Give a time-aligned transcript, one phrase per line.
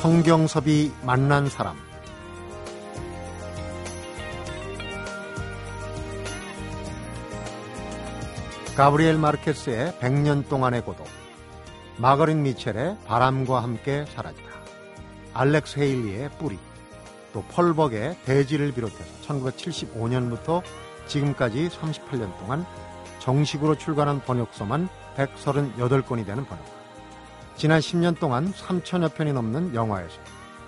[0.00, 1.76] 성경섭이 만난 사람
[8.74, 11.06] 가브리엘 마르케스의 100년 동안의 고독
[11.98, 14.48] 마거린 미첼의 바람과 함께 사라지다
[15.34, 16.58] 알렉스 헤일리의 뿌리
[17.34, 20.62] 또 펄벅의 대지를 비롯해서 1975년부터
[21.08, 22.64] 지금까지 38년 동안
[23.18, 26.79] 정식으로 출간한 번역서만 138권이 되는 번역가.
[27.60, 30.18] 지난 10년 동안 3천여 편이 넘는 영화에서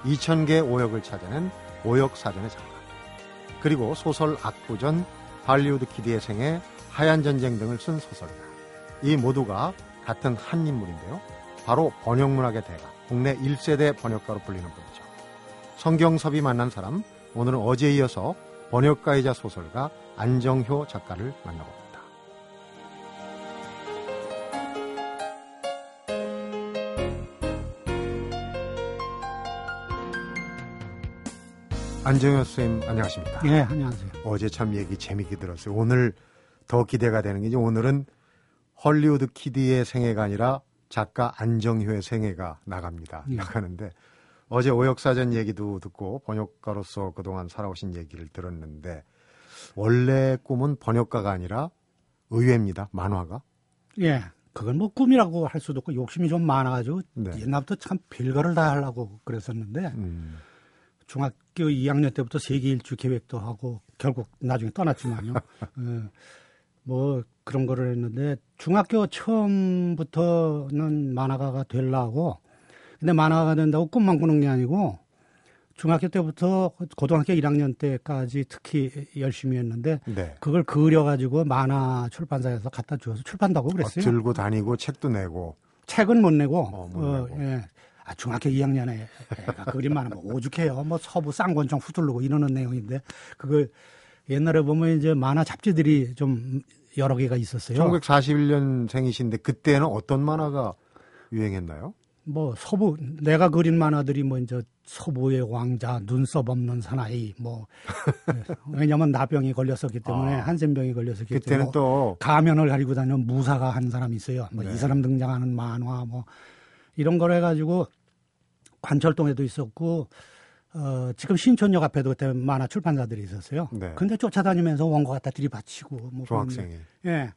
[0.05, 1.51] 2,000개 오역을 찾아낸
[1.87, 2.65] 오역사전의 작가.
[3.63, 5.07] 그리고 소설 악부전,
[5.47, 6.61] 할리우드 키드의 생애,
[6.91, 8.35] 하얀 전쟁 등을 쓴 소설가.
[9.03, 9.73] 이 모두가
[10.05, 11.19] 같은 한 인물인데요.
[11.65, 15.03] 바로 번역문학의 대가, 국내 1세대 번역가로 불리는 분이죠.
[15.79, 17.03] 성경섭이 만난 사람,
[17.35, 18.35] 오늘은 어제에 이어서
[18.71, 21.82] 번역가이자 소설가 안정효 작가를 만나봅니다.
[32.05, 33.41] 안정효 선생님 안녕하십니까?
[33.47, 34.11] 예, 안녕하세요.
[34.25, 35.73] 어제 참 얘기 재밌게 들었어요.
[35.75, 36.13] 오늘
[36.67, 38.07] 더 기대가 되는 게 이제 오늘은
[38.83, 43.25] 헐리우드 키드의 생애가 아니라 작가 안정효의 생애가 나갑니다.
[43.31, 43.37] 예.
[43.37, 43.91] 나가는데
[44.49, 49.05] 어제 오역사전 얘기도 듣고 번역가로서 그동안 살아오신 얘기를 들었는데
[49.77, 51.71] 원래 꿈은 번역가가 아니라
[52.31, 52.89] 의외입니다.
[52.91, 53.43] 만화가.
[54.01, 57.31] 예, 그건 뭐 꿈이라고 할 수도 없고 욕심이 좀 많아가지고 네.
[57.41, 60.37] 옛날부터 참 별거를 다 하려고 그랬었는데 음,
[61.07, 65.35] 중학교 2학년 때부터 세계 일주 계획도 하고 결국 나중에 떠났지만요.
[65.81, 66.03] 예,
[66.85, 70.73] 뭐 그런 거를 했는데 중학교 처음부터는
[71.15, 72.39] 만화가가 되려고
[72.99, 74.99] 근데 만화가가 된다고 꿈만 꾸는 게 아니고
[75.75, 80.35] 중학교 때부터 고등학교 1학년 때까지 특히 열심히 했는데 네.
[80.39, 84.05] 그걸 그려가지고 만화 출판사에서 갖다 주어서 출판다고 어, 그랬어요.
[84.05, 87.43] 들고 다니고 책도 내고 책은 못 내고, 어, 못 내고.
[87.43, 87.65] 예.
[88.13, 89.07] 아, 중학교 2학년에
[89.39, 90.85] 애가 그림만 하면 오죽해요.
[90.85, 93.01] 뭐 서부 쌍권총 휘두르고 이러는 내용인데
[93.37, 93.71] 그걸
[94.29, 96.61] 옛날에 보면 이제 만화 잡지들이 좀
[96.99, 97.79] 여러 개가 있었어요.
[97.79, 100.75] 1941년생이신데 그때는 어떤 만화가
[101.33, 101.95] 유행했나요?
[102.25, 107.67] 뭐 서부 내가 그린 만화들이 뭐 이제 서부의 왕자, 눈썹 없는 사나이 뭐
[108.33, 108.55] 예.
[108.71, 110.41] 왜냐면 나병이 걸렸었기 때문에 아.
[110.43, 114.49] 한센병이 걸렸었기 때문에 그때는 뭐또 가면을 가리고 다니는 무사가 한 사람이 있어요.
[114.53, 114.77] 뭐이 네.
[114.77, 116.25] 사람 등장하는 만화 뭐
[116.97, 117.87] 이런 걸 해가지고
[118.83, 120.09] 관철동에도 있었고
[120.75, 123.69] 어 지금 신촌역 앞에도 그때 만화 출판사들이 있었어요.
[123.73, 123.93] 네.
[123.95, 126.75] 근데 쫓아다니면서 원고 갖다 들이받치고 뭐 중학생이
[127.07, 127.33] 예.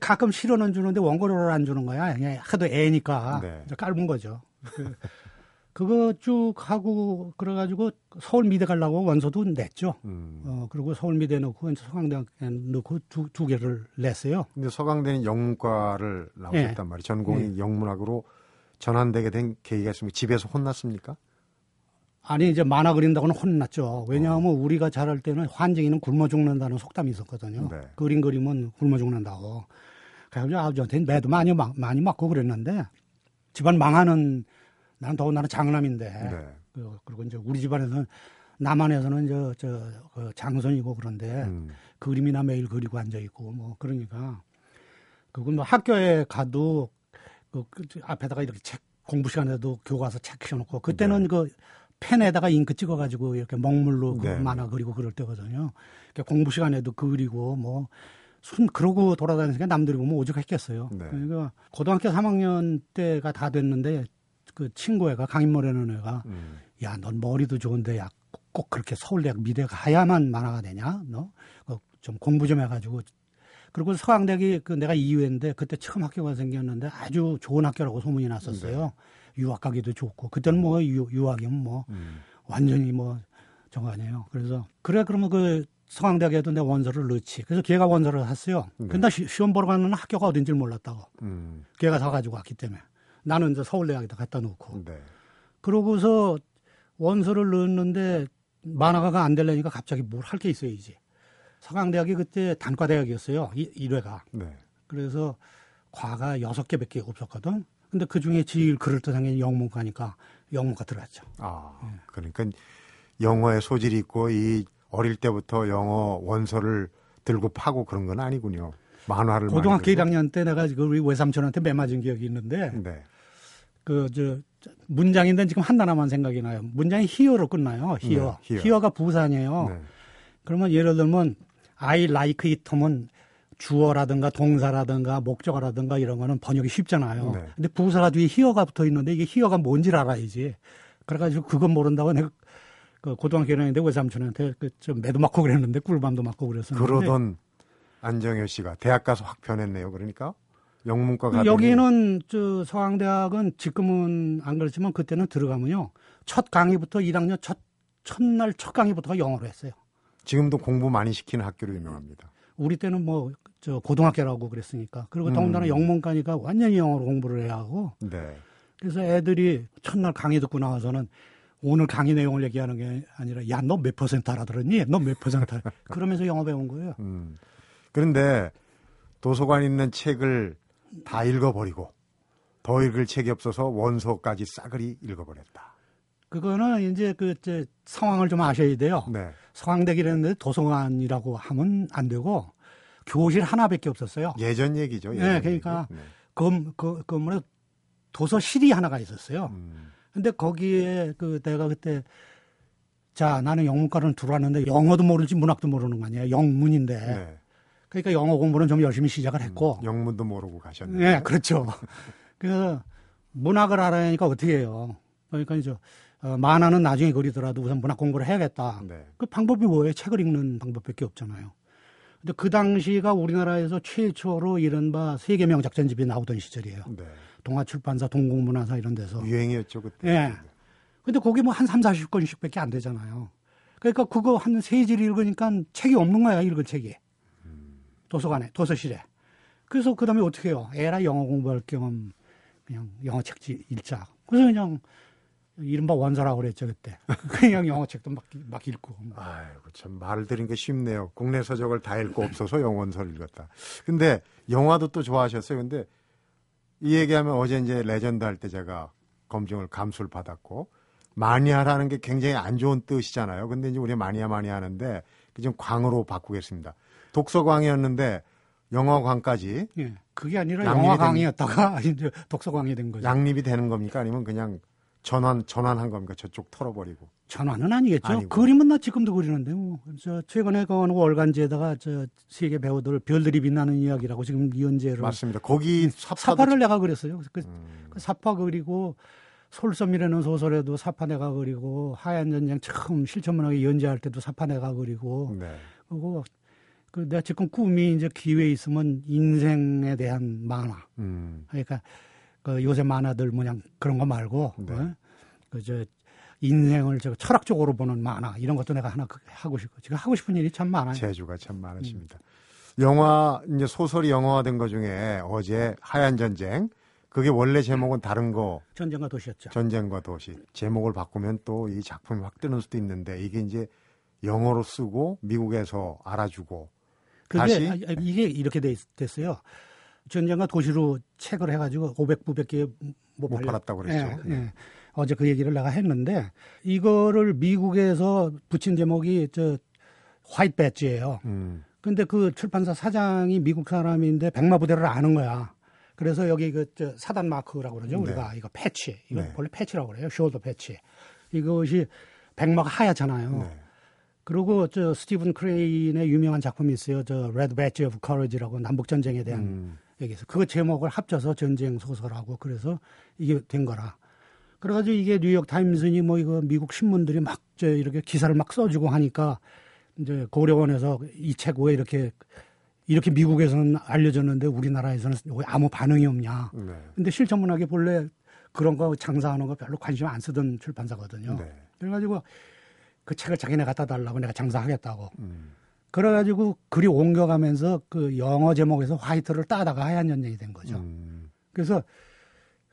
[0.00, 2.14] 가끔 실어는 주는데 원고를 안 주는 거야.
[2.14, 3.64] 그냥 하도 애니까 네.
[3.76, 4.42] 깔은 거죠.
[4.64, 4.94] 그,
[5.72, 7.90] 그거 쭉 하고 그래가지고
[8.20, 9.94] 서울 미대 가려고 원서도 냈죠.
[10.04, 10.42] 음.
[10.46, 14.44] 어 그리고 서울 미대 넣고 서강대학에 넣고 두, 두 개를 냈어요.
[14.54, 17.02] 근데 서강대는 영문과를 나오셨단 말이에요.
[17.02, 18.24] 전공이 영문학으로
[18.86, 20.12] 전환되게 된 계기가 있습니까?
[20.12, 21.16] 집에서 혼났습니까?
[22.24, 24.06] 아니 이제 만화 그린다고는 혼났죠.
[24.08, 27.68] 왜냐하면 우리가 자랄 때는 환쟁이는 굶어 죽는다는 속담이 있었거든요.
[27.70, 27.80] 네.
[27.94, 29.64] 그림 그리면 굶어 죽는다고.
[30.30, 32.84] 그래가지고 아버지한테 매도 많이 막- 많이 맞고 그랬는데
[33.52, 34.44] 집안 망하는
[34.98, 36.48] 나는 더군다나 장남인데 네.
[36.72, 38.04] 그- 그리고 이제 우리 집안에서는
[38.58, 39.80] 남한에서는 저, 저,
[40.12, 41.68] 그 장손이고 그런데 음.
[42.00, 44.42] 그림이나 매일 그리고 앉아 있고 뭐 그러니까
[45.30, 46.90] 그건 뭐 학교에 가도
[47.52, 51.48] 그, 그 앞에다가 이렇게 책 공부 시간에도 교과서 책 펴놓고 그때는 그
[52.00, 54.38] 펜에다가 잉크 찍어가지고 이렇게 먹물로 그 네.
[54.40, 55.70] 만화 그리고 그럴 때거든요.
[56.12, 57.88] 그러니까 공부 시간에도 그리고 뭐
[58.44, 60.88] 순 그러고 돌아다니니까 남들이 보면 오죽했겠어요.
[60.90, 60.98] 네.
[61.10, 64.02] 그러니까 고등학교 3학년 때가 다 됐는데
[64.52, 66.58] 그 친구 애가 강인모라는 애가 음.
[66.82, 71.02] 야, 넌 머리도 좋은데 야, 꼭- 꼭 그렇게 서울대학 미대 가야만 만화가 되냐?
[71.06, 71.30] 너?
[71.68, 73.02] 어, 좀 공부 좀 해가지고.
[73.72, 78.92] 그리고 서강대학이 그 내가 2회인데 그때 처음 학교가 생겼는데 아주 좋은 학교라고 소문이 났었어요.
[79.38, 80.28] 유학 가기도 좋고.
[80.28, 82.20] 그때는 뭐 유, 유학이면 뭐 음.
[82.46, 83.18] 완전히 뭐
[83.74, 84.26] 아니에요.
[84.30, 87.42] 그래서 그래 그러면 그 서강대학에도 내 원서를 넣지.
[87.42, 88.66] 그래서 걔가 원서를 샀어요.
[88.76, 88.88] 네.
[88.88, 91.02] 근데 시, 시험 보러 가는 학교가 어딘지 몰랐다고.
[91.22, 91.64] 음.
[91.78, 92.80] 걔가 사가지고 왔기 때문에.
[93.24, 94.84] 나는 이제 서울대학에다 갖다 놓고.
[94.84, 95.00] 네.
[95.62, 96.36] 그러고서
[96.98, 98.26] 원서를 넣었는데
[98.62, 100.96] 만화가가 안 되려니까 갑자기 뭘 할 게 있어야지.
[101.62, 103.52] 서강대학이 그때 단과대학이었어요.
[103.54, 104.20] 이, 1회가.
[104.32, 104.52] 네.
[104.88, 105.36] 그래서
[105.92, 107.64] 과가 여섯 개밖에 없었거든.
[107.88, 110.16] 근데 그 중에 제일 그럴듯한 게 영문과니까
[110.52, 111.24] 영문과 들어갔죠.
[111.38, 112.00] 아, 예.
[112.06, 112.46] 그러니까
[113.20, 116.88] 영어에 소질이 있고 이 어릴 때부터 영어 원서를
[117.24, 118.72] 들고 파고 그런 건 아니군요.
[119.06, 122.70] 만화를 고등학교 많이 1학년 때 내가 그 우리 외삼촌한테 매 맞은 기억이 있는데.
[122.74, 123.04] 네.
[123.84, 124.38] 그저
[124.86, 126.60] 문장인데 지금 하나만 생각이 나요.
[126.72, 127.96] 문장이 히어로 끝나요.
[128.00, 128.38] 히어.
[128.48, 128.80] 네, 히어.
[128.80, 129.68] 가 부사니에요.
[129.68, 129.80] 네.
[130.44, 131.36] 그러면 예를 들면
[131.82, 133.08] I like it 하면
[133.58, 137.32] 주어라든가 동사라든가 목적어라든가 이런 거는 번역이 쉽잖아요.
[137.32, 137.46] 네.
[137.54, 140.54] 근데 부사가 뒤에 히어가 붙어 있는데 이게 히어가 뭔지를 알아야지.
[141.06, 142.30] 그래가지고 그건 모른다고 내가
[143.00, 147.36] 그 고등학교 다니는데 외삼촌한테 그좀 매도 맞고 그랬는데 꿀밤도 맞고 그랬었는데 그러던
[148.00, 149.90] 안정효 씨가 대학 가서 확 변했네요.
[149.90, 150.34] 그러니까
[150.86, 155.90] 영문과 그 가더니 여기는 저 서강대학은 지금은 안 그렇지만 그때는 들어가면요
[156.26, 157.58] 첫 강의부터 1학년 첫
[158.04, 159.72] 첫날 첫 강의부터가 영어로 했어요.
[160.24, 162.30] 지금도 공부 많이 시키는 학교로 유명합니다.
[162.56, 163.32] 우리 때는 뭐
[163.62, 165.34] 저 고등학교라고 그랬으니까 그리고 음.
[165.34, 168.36] 더군다나 영문과니까 완전히 영어로 공부를 해야 하고 네.
[168.80, 171.08] 그래서 애들이 첫날 강의 듣고 나와서는
[171.60, 174.86] 오늘 강의 내용을 얘기하는 게 아니라 야 너 몇 퍼센트 알아들었니?
[174.86, 175.62] 너 몇 퍼센트 알아?
[175.84, 176.96] 그러면서 영어 배운 거예요.
[176.98, 177.38] 음.
[177.92, 178.50] 그런데
[179.20, 180.56] 도서관에 있는 책을
[181.04, 181.92] 다 읽어버리고
[182.64, 185.76] 더 읽을 책이 없어서 원서까지 싸그리 읽어버렸다.
[186.30, 187.36] 그거는 이제 그
[187.84, 189.04] 상황을 좀 아셔야 돼요.
[189.12, 189.30] 네.
[189.52, 192.52] 서강대기라는데 도서관이라고 하면 안 되고
[193.06, 194.34] 교실 하나밖에 없었어요.
[194.38, 195.14] 예전 얘기죠.
[195.14, 196.00] 예전 네, 그러니까 얘기.
[196.00, 196.06] 네.
[196.34, 197.40] 그, 그, 건물에
[198.12, 199.46] 도서실이 하나가 있었어요.
[199.52, 199.90] 음.
[200.12, 202.02] 근데 거기에 그 내가 그때
[203.14, 206.30] 자 나는 영문과를 들어왔는데 영어도 모르지 문학도 모르는 거 아니에요.
[206.30, 206.94] 영문인데.
[206.98, 207.38] 네.
[207.88, 209.80] 그러니까 영어 공부는 좀 열심히 시작을 했고.
[209.82, 210.98] 영문도 모르고 가셨네요.
[210.98, 211.66] 네, 그렇죠.
[212.38, 212.82] 그래서
[213.32, 214.96] 문학을 알아야 하니까 어떻게 해요.
[215.28, 215.74] 그러니까 이제
[216.22, 218.82] 어, 만화는 나중에 그리더라도 우선 문학 공부를 해야겠다.
[218.88, 219.04] 네.
[219.16, 219.92] 그 방법이 뭐예요?
[219.92, 221.52] 책을 읽는 방법밖에 없잖아요.
[222.20, 226.84] 근데 그 당시가 우리나라에서 최초로 이른바 세계 명 작전집이 나오던 시절이에요.
[226.96, 227.04] 네.
[227.42, 229.24] 동아출판사, 동국문화사 이런 데서.
[229.26, 230.08] 유행이었죠 그때.
[230.08, 230.32] 예.
[231.02, 233.28] 근데 거기 뭐 한 3, 40권씩 밖에 안 되잖아요.
[233.80, 236.94] 그러니까 그거 한 세 질 읽으니까 책이 없는 거야, 읽을 책이.
[238.08, 239.02] 도서관에, 도서실에.
[239.64, 240.68] 그래서 그 다음에 어떻게 해요?
[240.74, 242.12] 에라 영어 공부할 겸
[242.64, 244.06] 그냥 영어 책지 읽자.
[244.26, 244.78] 그래서 그냥
[245.62, 246.98] 이른바 원서라고 그랬죠, 그때.
[247.28, 248.94] 그냥 영어 책도 막, 막 읽고.
[249.16, 251.10] 아이고 참 말을 들은 게 쉽네요.
[251.14, 253.48] 국내 서적을 다 읽고 없어서 영원서를 읽었다.
[253.84, 254.20] 근데
[254.50, 255.58] 영화도 또 좋아하셨어요.
[255.58, 255.84] 근데
[256.80, 258.90] 이 얘기하면 어제 이제 레전드 할 때 제가
[259.28, 260.68] 검증을 감수를 받았고
[261.14, 263.48] 마니아라는 게 굉장히 안 좋은 뜻이잖아요.
[263.48, 266.74] 근데 이제 우리 마니아 많이 하는데 그 좀 광으로 바꾸겠습니다.
[267.12, 268.22] 독서광이었는데
[268.72, 269.94] 영어광까지 예.
[270.14, 273.04] 그게 아니라 강의였다가 이제 독서광이 된 거죠.
[273.06, 274.00] 양립이 되는 겁니까?
[274.00, 274.60] 아니면 그냥
[275.02, 276.14] 전환 전환한 겁니까?
[276.14, 277.08] 저쪽 털어버리고.
[277.28, 278.12] 전화는 아니겠죠.
[278.12, 278.28] 아니고.
[278.28, 279.80] 그림은 나 지금도 그리는데 뭐.
[280.00, 285.40] 저 최근에 그 어느 월간지에다가 저 세계 배우들 별들이 빛나는 이야기라고 지금 이현재를 맞습니다.
[285.40, 287.20] 거기 사파도 사파 를 내가 그렸어요.
[287.32, 288.96] 그, 음, 그 사파 그리고
[289.50, 295.54] 솔섬이라는 소설에도 사파 내가 그리고 하얀 전쟁 처음 실천문학에 연재할 때도 사파 내가 그리고 네.
[295.88, 296.24] 그리고
[296.90, 301.44] 그 내가 지금 꿈이 이제 기회 있으면 인생에 대한 만화 음.
[301.48, 301.82] 그러니까
[302.42, 304.74] 그 요새 만화들 뭐냐 그런 거 말고 네.
[304.74, 304.94] 어?
[305.50, 305.84] 그저
[306.40, 310.34] 인생을 저 철학적으로 보는 만화 이런 것도 내가 하나 그- 하고 싶고 지금 하고 싶은
[310.36, 310.94] 일이 참 많아요.
[310.94, 312.18] 재주가 참 많으십니다.
[312.80, 316.68] 영화 이제 소설이 영화화된 것 중에 어제 하얀 전쟁
[317.10, 319.50] 그게 원래 제목은 다른 거 전쟁과 도시였죠.
[319.50, 323.66] 전쟁과 도시 제목을 바꾸면 또 이 작품이 확 뜨는 수도 있는데 이게 이제
[324.24, 326.70] 영어로 쓰고 미국에서 알아주고
[327.28, 327.68] 그게 다시?
[327.68, 328.60] 아, 아, 이게 이렇게
[328.96, 329.36] 됐어요.
[330.08, 332.70] 전쟁과 도시로 책을 해가지고 500부밖에
[333.16, 333.98] 못, 못 팔렸- 팔았다고 그랬죠.
[333.98, 334.34] 예, 네.
[334.36, 334.52] 예.
[334.94, 336.30] 어제 그 얘기를 내가 했는데
[336.64, 339.56] 이거를 미국에서 붙인 제목이 저
[340.24, 341.20] 화이트 배지예요.
[341.24, 345.54] 음, 근데 그 출판사 사장이 미국 사람인데 백마 부대를 아는 거야.
[345.96, 347.96] 그래서 여기 그 저 사단 마크라고 그러죠.
[347.96, 348.02] 네.
[348.02, 348.98] 우리가 이거 patch.
[349.10, 349.32] 이거 네.
[349.36, 350.08] 원래 patch라고 그래요.
[350.08, 350.78] shoulder patch.
[351.32, 351.86] 이것이
[352.36, 353.30] 백마가 하얗잖아요.
[353.38, 353.56] 네.
[354.24, 357.02] 그리고 저 스티븐 크레인의 유명한 작품이 있어요.
[357.04, 362.36] 저 Red Badge of Courage라고 남북 전쟁에 대한 음, 얘기해서 그 제목을 합쳐서 전쟁 소설하고
[362.38, 362.78] 그래서
[363.18, 363.96] 이게 된 거라.
[364.58, 369.38] 그래가지고 이게 뉴욕 타임스니 뭐 이거 미국 신문들이 막 저 이렇게 기사를 막 써주고 하니까
[369.98, 372.10] 이제 고려원에서 이 책 왜 이렇게
[372.88, 376.50] 이렇게 미국에서는 알려졌는데 우리나라에서는 왜 아무 반응이 없냐.
[376.54, 376.72] 네.
[376.96, 378.08] 근데 실천문학이 본래
[378.50, 381.36] 그런 거 장사하는 거 별로 관심 안 쓰던 출판사거든요.
[381.38, 381.52] 네.
[381.78, 382.22] 그래가지고
[383.04, 385.10] 그 책을 자기네 갖다 달라고 내가 장사하겠다고.
[385.20, 385.52] 음,
[385.92, 390.78] 그래가지고 글이 옮겨가면서 그 영어 제목에서 화이트를 따다가 하얀 전쟁이 된 거죠.
[390.78, 391.82] 음, 그래서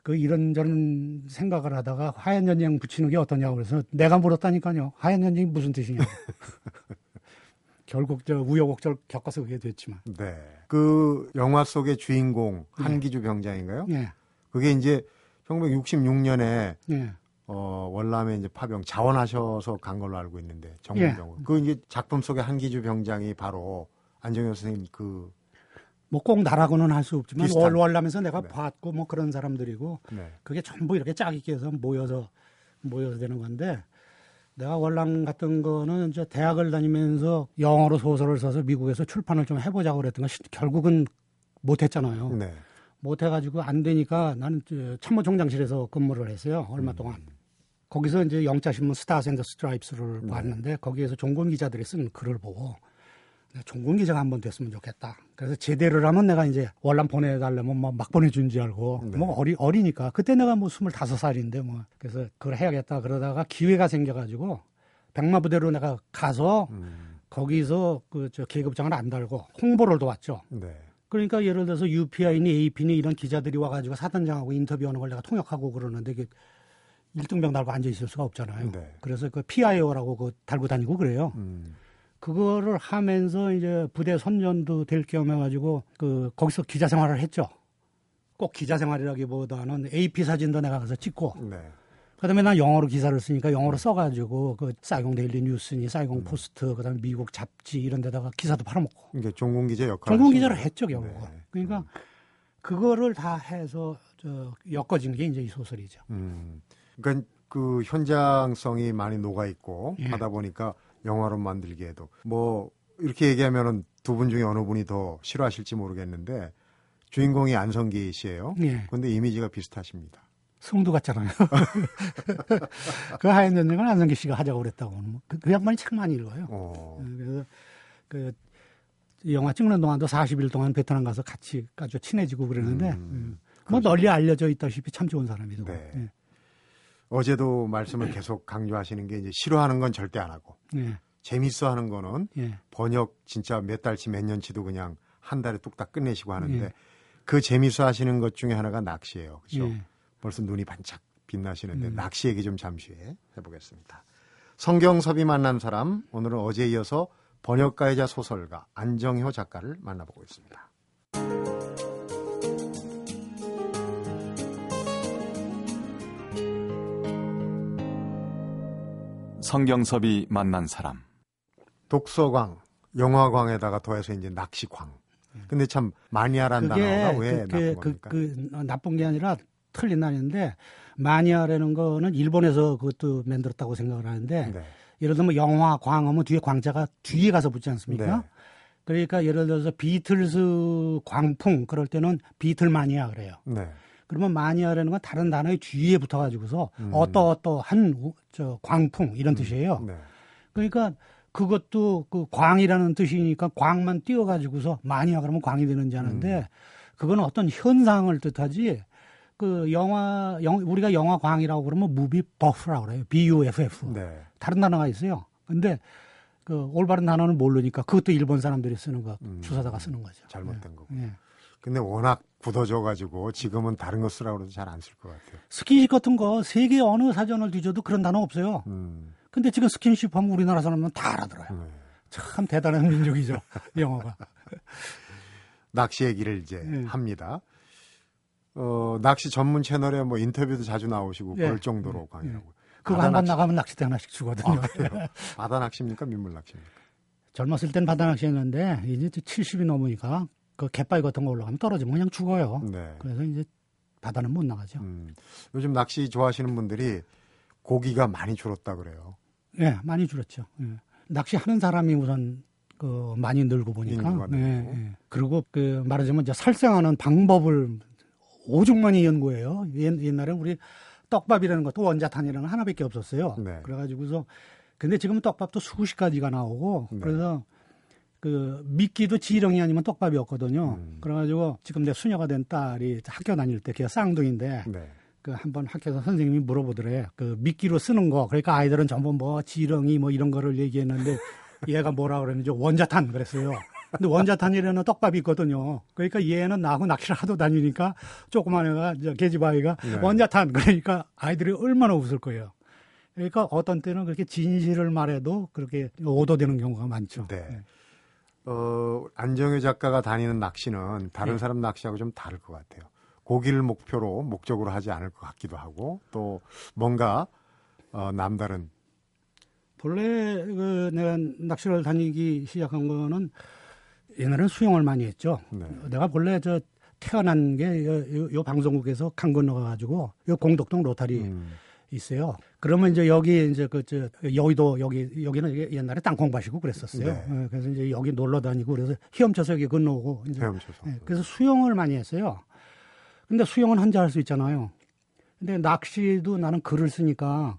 [0.02, 4.94] 그 이런저런 생각을 하다가 하얀 전쟁 붙이는 게 어떠냐고 그래서 내가 물었다니까요.
[4.96, 6.10] 하얀 전쟁이 무슨 뜻이냐고.
[7.84, 10.00] 결국 저 우여곡절 겪어서 그게 됐지만.
[10.16, 10.36] 네.
[10.66, 12.84] 그 영화 속의 주인공 네.
[12.84, 13.86] 한기주 병장인가요?
[13.90, 14.12] 예,
[14.50, 15.04] 그게 이제
[15.46, 17.12] 1966년에 예.
[17.52, 21.36] 어, 월남에 이제 파병 자원하셔서 간 걸로 알고 있는데 정문병으로.
[21.40, 21.42] 예.
[21.44, 23.88] 그 이제 작품 속의 한기주 병장이 바로
[24.20, 25.30] 안정현 선생님 그
[26.12, 27.62] 뭐 꼭 나라고는 할 수 없지만 비슷한.
[27.72, 28.48] 월월하면서 내가 네.
[28.48, 30.32] 봤고 뭐 그런 사람들이고 네.
[30.42, 32.28] 그게 전부 이렇게 짝있게 해서 모여서
[32.80, 33.80] 모여서 되는 건데
[34.56, 40.22] 내가 월남 같은 거는 저 대학을 다니면서 영어로 소설을 써서 미국에서 출판을 좀 해보자고 그랬던
[40.24, 41.06] 거 시- 결국은
[41.60, 42.28] 못했잖아요.
[42.30, 42.52] 네.
[42.98, 46.66] 못해가지고 안 되니까 나는 저 참모총장실에서 근무를 했어요.
[46.70, 47.16] 얼마 동안.
[47.90, 50.28] 거기서 이제 영자 신문 Stars and Stripes를 네.
[50.28, 52.76] 봤는데 거기에서 종군 기자들이 쓴 글을 보고
[53.52, 55.16] 내가 종군 기자가 한 번 됐으면 좋겠다.
[55.34, 59.18] 그래서 제대를 하면 내가 이제 월남 보내달라면 뭐 막 보내준 줄 알고 네.
[59.18, 64.60] 뭐 어리 어리니까 그때 내가 뭐 스물다섯 살인데 뭐 그래서 그걸 해야겠다 그러다가 기회가 생겨가지고
[65.12, 70.42] 백마 부대로 내가 가서 음, 거기서 그 저 계급장을 안 달고 홍보를 도왔죠.
[70.48, 70.72] 네.
[71.08, 76.26] 그러니까 예를 들어서 UPI니 AP니 이런 기자들이 와가지고 사단장하고 인터뷰하는 걸 내가 통역하고 그러는데 그
[77.14, 78.70] 일등병 달고 앉아 있을 수가 없잖아요.
[78.70, 78.94] 네.
[79.00, 81.32] 그래서 그 PIO라고 그 달고 다니고 그래요.
[81.36, 81.74] 음,
[82.20, 87.48] 그거를 하면서 이제 부대 선전도 될 겸 해가지고 그 거기서 기자 생활을 했죠.
[88.36, 91.56] 꼭 기자 생활이라기보다는 AP 사진도 내가 가서 찍고 네.
[92.18, 97.32] 그다음에 난 영어로 기사를 쓰니까 영어로 써가지고 그 Saigon Daily News니 Saigon Post 그다음에 미국
[97.32, 100.16] 잡지 이런 데다가 기사도 팔아먹고 이게 종군 기자 역할.
[100.16, 101.20] 전공 기자를 했죠 결국은.
[101.22, 101.42] 네.
[101.50, 101.84] 그러니까
[102.60, 106.02] 그거를 다 해서 저 엮어진 게 이제 이 소설이죠.
[106.10, 106.60] 음,
[107.02, 110.06] 그러니까 그 현장성이 많이 녹아 있고 예.
[110.06, 116.52] 하다 보니까 영화로 만들기에도 뭐 이렇게 얘기하면은 두 분 중에 어느 분이 더 싫어하실지 모르겠는데
[117.10, 118.54] 주인공이 안성기 씨예요.
[118.60, 118.86] 예.
[118.90, 120.22] 근데 이미지가 비슷하십니다.
[120.60, 121.28] 승도 같잖아요.
[123.20, 124.94] 그 하얀 전쟁을 안성기 씨가 하자고 그랬다고.
[124.96, 126.46] 뭐 그, 그 양반이 책 많이 읽어요.
[126.50, 127.44] 어, 그래서
[128.08, 128.32] 그
[129.30, 133.38] 영화 찍는 동안도 40일 동안 베트남 가서 같이 아주 친해지고 그러는데 음, 음,
[133.68, 135.64] 뭐 널리 알려져 있다시피 참 좋은 사람이죠.
[135.64, 135.92] 네.
[135.96, 136.10] 예.
[137.10, 140.98] 어제도 말씀을 계속 강조하시는 게 이제 싫어하는 건 절대 안 하고 예.
[141.22, 142.58] 재밌어 하는 거는 예.
[142.70, 146.72] 번역 진짜 몇 달치 몇 년치도 그냥 한 달에 뚝딱 끝내시고 하는데 예.
[147.24, 149.42] 그 재밌어 하시는 것 중에 하나가 낚시예요.
[149.54, 149.84] 예.
[150.20, 151.94] 벌써 눈이 반짝 빛나시는데 음.
[151.94, 154.04] 낚시 얘기 좀 잠시 후에 해보겠습니다.
[154.56, 157.08] 성경섭이 만난 사람 오늘은 어제 이어서
[157.42, 160.69] 번역가이자 소설가 안정효 작가를 만나보고 있습니다.
[169.42, 171.02] 성경섭이 만난 사람.
[171.88, 172.58] 독서광,
[172.96, 174.92] 영화광에다가 더해서 이제 낚시광.
[175.48, 178.10] 근데 참 마니아란 단어가 왜 그, 나쁜 그, 겁니까?
[178.10, 179.36] 그, 그 나쁜 게 아니라
[179.72, 180.56] 틀린 단어인데
[180.96, 184.62] 마니아라는 거는 일본에서 그것도 만들었다고 생각을 하는데 네.
[185.00, 188.16] 예를 들면 영화 광 하면 뒤에 광자가 뒤에 가서 붙지 않습니까?
[188.16, 188.22] 네.
[188.84, 193.34] 그러니까 예를 들어서 비틀스 광풍 그럴 때는 Beatlemania 그래요.
[193.44, 193.68] 네.
[194.10, 196.90] 그러면 마니아라는 건 다른 단어의 뒤에 붙어가지고서 음.
[196.92, 199.84] 어떠어떠한 우- 저 광풍 이런 뜻이에요.
[199.86, 199.94] 네.
[200.52, 200.92] 그러니까
[201.30, 206.42] 그것도 그 광이라는 뜻이니까 광만 띄워가지고서 마니아 그러면 광이 되는지 아는데 음.
[206.96, 208.82] 그건 어떤 현상을 뜻하지.
[209.36, 213.04] 그 영화 영, 우리가 영화 광이라고 그러면 movie buff라고 그래요.
[213.08, 213.86] B-U-F-F.
[213.94, 214.22] 네.
[214.40, 215.24] 다른 단어가 있어요.
[215.46, 215.78] 근데
[216.42, 219.38] 그 올바른 단어는 모르니까 그것도 일본 사람들이 쓰는 거 음.
[219.40, 220.26] 주워다가 쓰는 거죠.
[220.26, 220.88] 잘못된 거고.
[220.96, 221.10] 예.
[221.60, 225.40] 근데 워낙 굳어져 가지고 지금은 다른 거 쓰라고 해도 잘 안 쓸 것 같아요.
[225.50, 228.64] 스킨십 같은 거 세계 어느 사전을 뒤져도 그런 단어 없어요.
[228.66, 229.14] 음.
[229.30, 231.46] 근데 지금 스킨십 하면 우리나라 사람은 다 알아들어요.
[231.50, 231.70] 네.
[232.08, 233.36] 참 대단한 민족이죠.
[233.76, 234.16] 영어가.
[235.72, 236.84] 낚시 얘기를 이제 예.
[236.86, 237.40] 합니다.
[238.54, 241.42] 어, 낚시 전문 채널에 뭐 인터뷰도 자주 나오시고 예.
[241.44, 242.52] 그럴 정도로 광이라고.
[242.82, 244.58] 그거 바다 한번 낚시- 나가면 낚싯대 하나씩 주거든요.
[244.60, 245.08] 아?
[245.36, 246.06] 바다 낚시입니까?
[246.06, 246.72] 민물 낚시입니까?
[247.34, 250.26] 젊었을 땐 바다 낚시했는데 이제 70이 넘으니까
[250.60, 252.60] 그 갯바위 같은 거 올라가면 떨어지면 그냥 죽어요.
[252.70, 252.94] 네.
[252.98, 253.44] 그래서 이제
[254.02, 254.78] 바다는 못 나가죠.
[254.80, 255.14] 음,
[255.54, 257.00] 요즘 낚시 좋아하시는 분들이
[257.62, 259.16] 고기가 많이 줄었다 그래요.
[259.58, 260.44] 예, 많이 줄었죠.
[260.60, 260.66] 예.
[261.08, 262.42] 낚시하는 사람이 우선
[262.76, 264.28] 그 많이 늘고 보니까.
[264.34, 264.96] 예, 예.
[265.08, 267.78] 그리고 그 말하자면 이제 살생하는 방법을
[268.46, 269.64] 오죽 많이 연구해요.
[269.76, 270.58] 옛, 옛날에 우리
[271.08, 273.36] 떡밥이라는 것도 원자탄이라는 거 하나밖에 없었어요.
[273.38, 273.60] 네.
[273.62, 274.26] 그래가지고서
[274.76, 276.98] 근데 지금 은 떡밥도 수십 가지가 나오고 네.
[277.00, 277.44] 그래서
[278.20, 280.78] 그 미끼도 지렁이 아니면 떡밥이 없거든요.
[280.78, 280.98] 음.
[281.00, 284.90] 그래가지고 지금 내 수녀가 된 딸이 학교 다닐 때 걔가 쌍둥이인데 네.
[285.22, 287.06] 그 한번 학교에서 선생님이 물어보더래.
[287.16, 288.26] 그 미끼로 쓰는 거.
[288.28, 291.16] 그러니까 아이들은 전부 뭐 지렁이 뭐 이런 거를 얘기했는데
[291.68, 293.52] 얘가 뭐라 그랬는지 원자탄 그랬어요.
[293.90, 295.80] 근데 원자탄이라는 떡밥이 있거든요.
[295.94, 297.94] 그러니까 얘는 나하고 낚시를 하도 다니니까
[298.28, 299.98] 조그만 애가 저 계집아이가 네.
[300.00, 302.52] 원자탄 그러니까 아이들이 얼마나 웃을 거예요.
[303.14, 307.26] 그러니까 어떤 때는 그렇게 진실을 말해도 그렇게 오도되는 경우가 많죠.
[307.26, 307.62] 네.
[308.46, 311.38] 어, 안정효 작가가 다니는 낚시는 다른 네.
[311.38, 312.88] 사람 낚시하고 좀 다를 것 같아요.
[313.24, 316.40] 고기를 목표로 목적으로 하지 않을 것 같기도 하고 또
[316.74, 317.26] 뭔가
[317.92, 318.70] 어, 남다른
[319.78, 323.30] 본래 그 내가 낚시를 다니기 시작한 거는
[324.18, 325.40] 옛날에는 수영을 많이 했죠.
[325.50, 325.66] 네.
[325.88, 326.60] 내가 본래 저
[326.98, 331.52] 태어난 게 요, 요 방송국에서 강 건너가 가지고 요 공덕동 로타리 음,
[331.90, 332.36] 있어요.
[332.60, 337.04] 그러면 이제 여기 이제 그 저 여의도 여기 여기는 옛날에 땅콩밭이고 그랬었어요.
[337.04, 337.26] 네.
[337.28, 340.82] 예, 그래서 이제 여기 놀러 다니고 그래서 헤엄쳐서 여기 건너오고 이제 헤엄쳐서.
[340.86, 342.40] 예, 그래서 수영을 많이 했어요.
[343.28, 344.70] 근데 수영은 혼자 할 수 있잖아요.
[345.38, 347.58] 근데 낚시도 나는 글을 쓰니까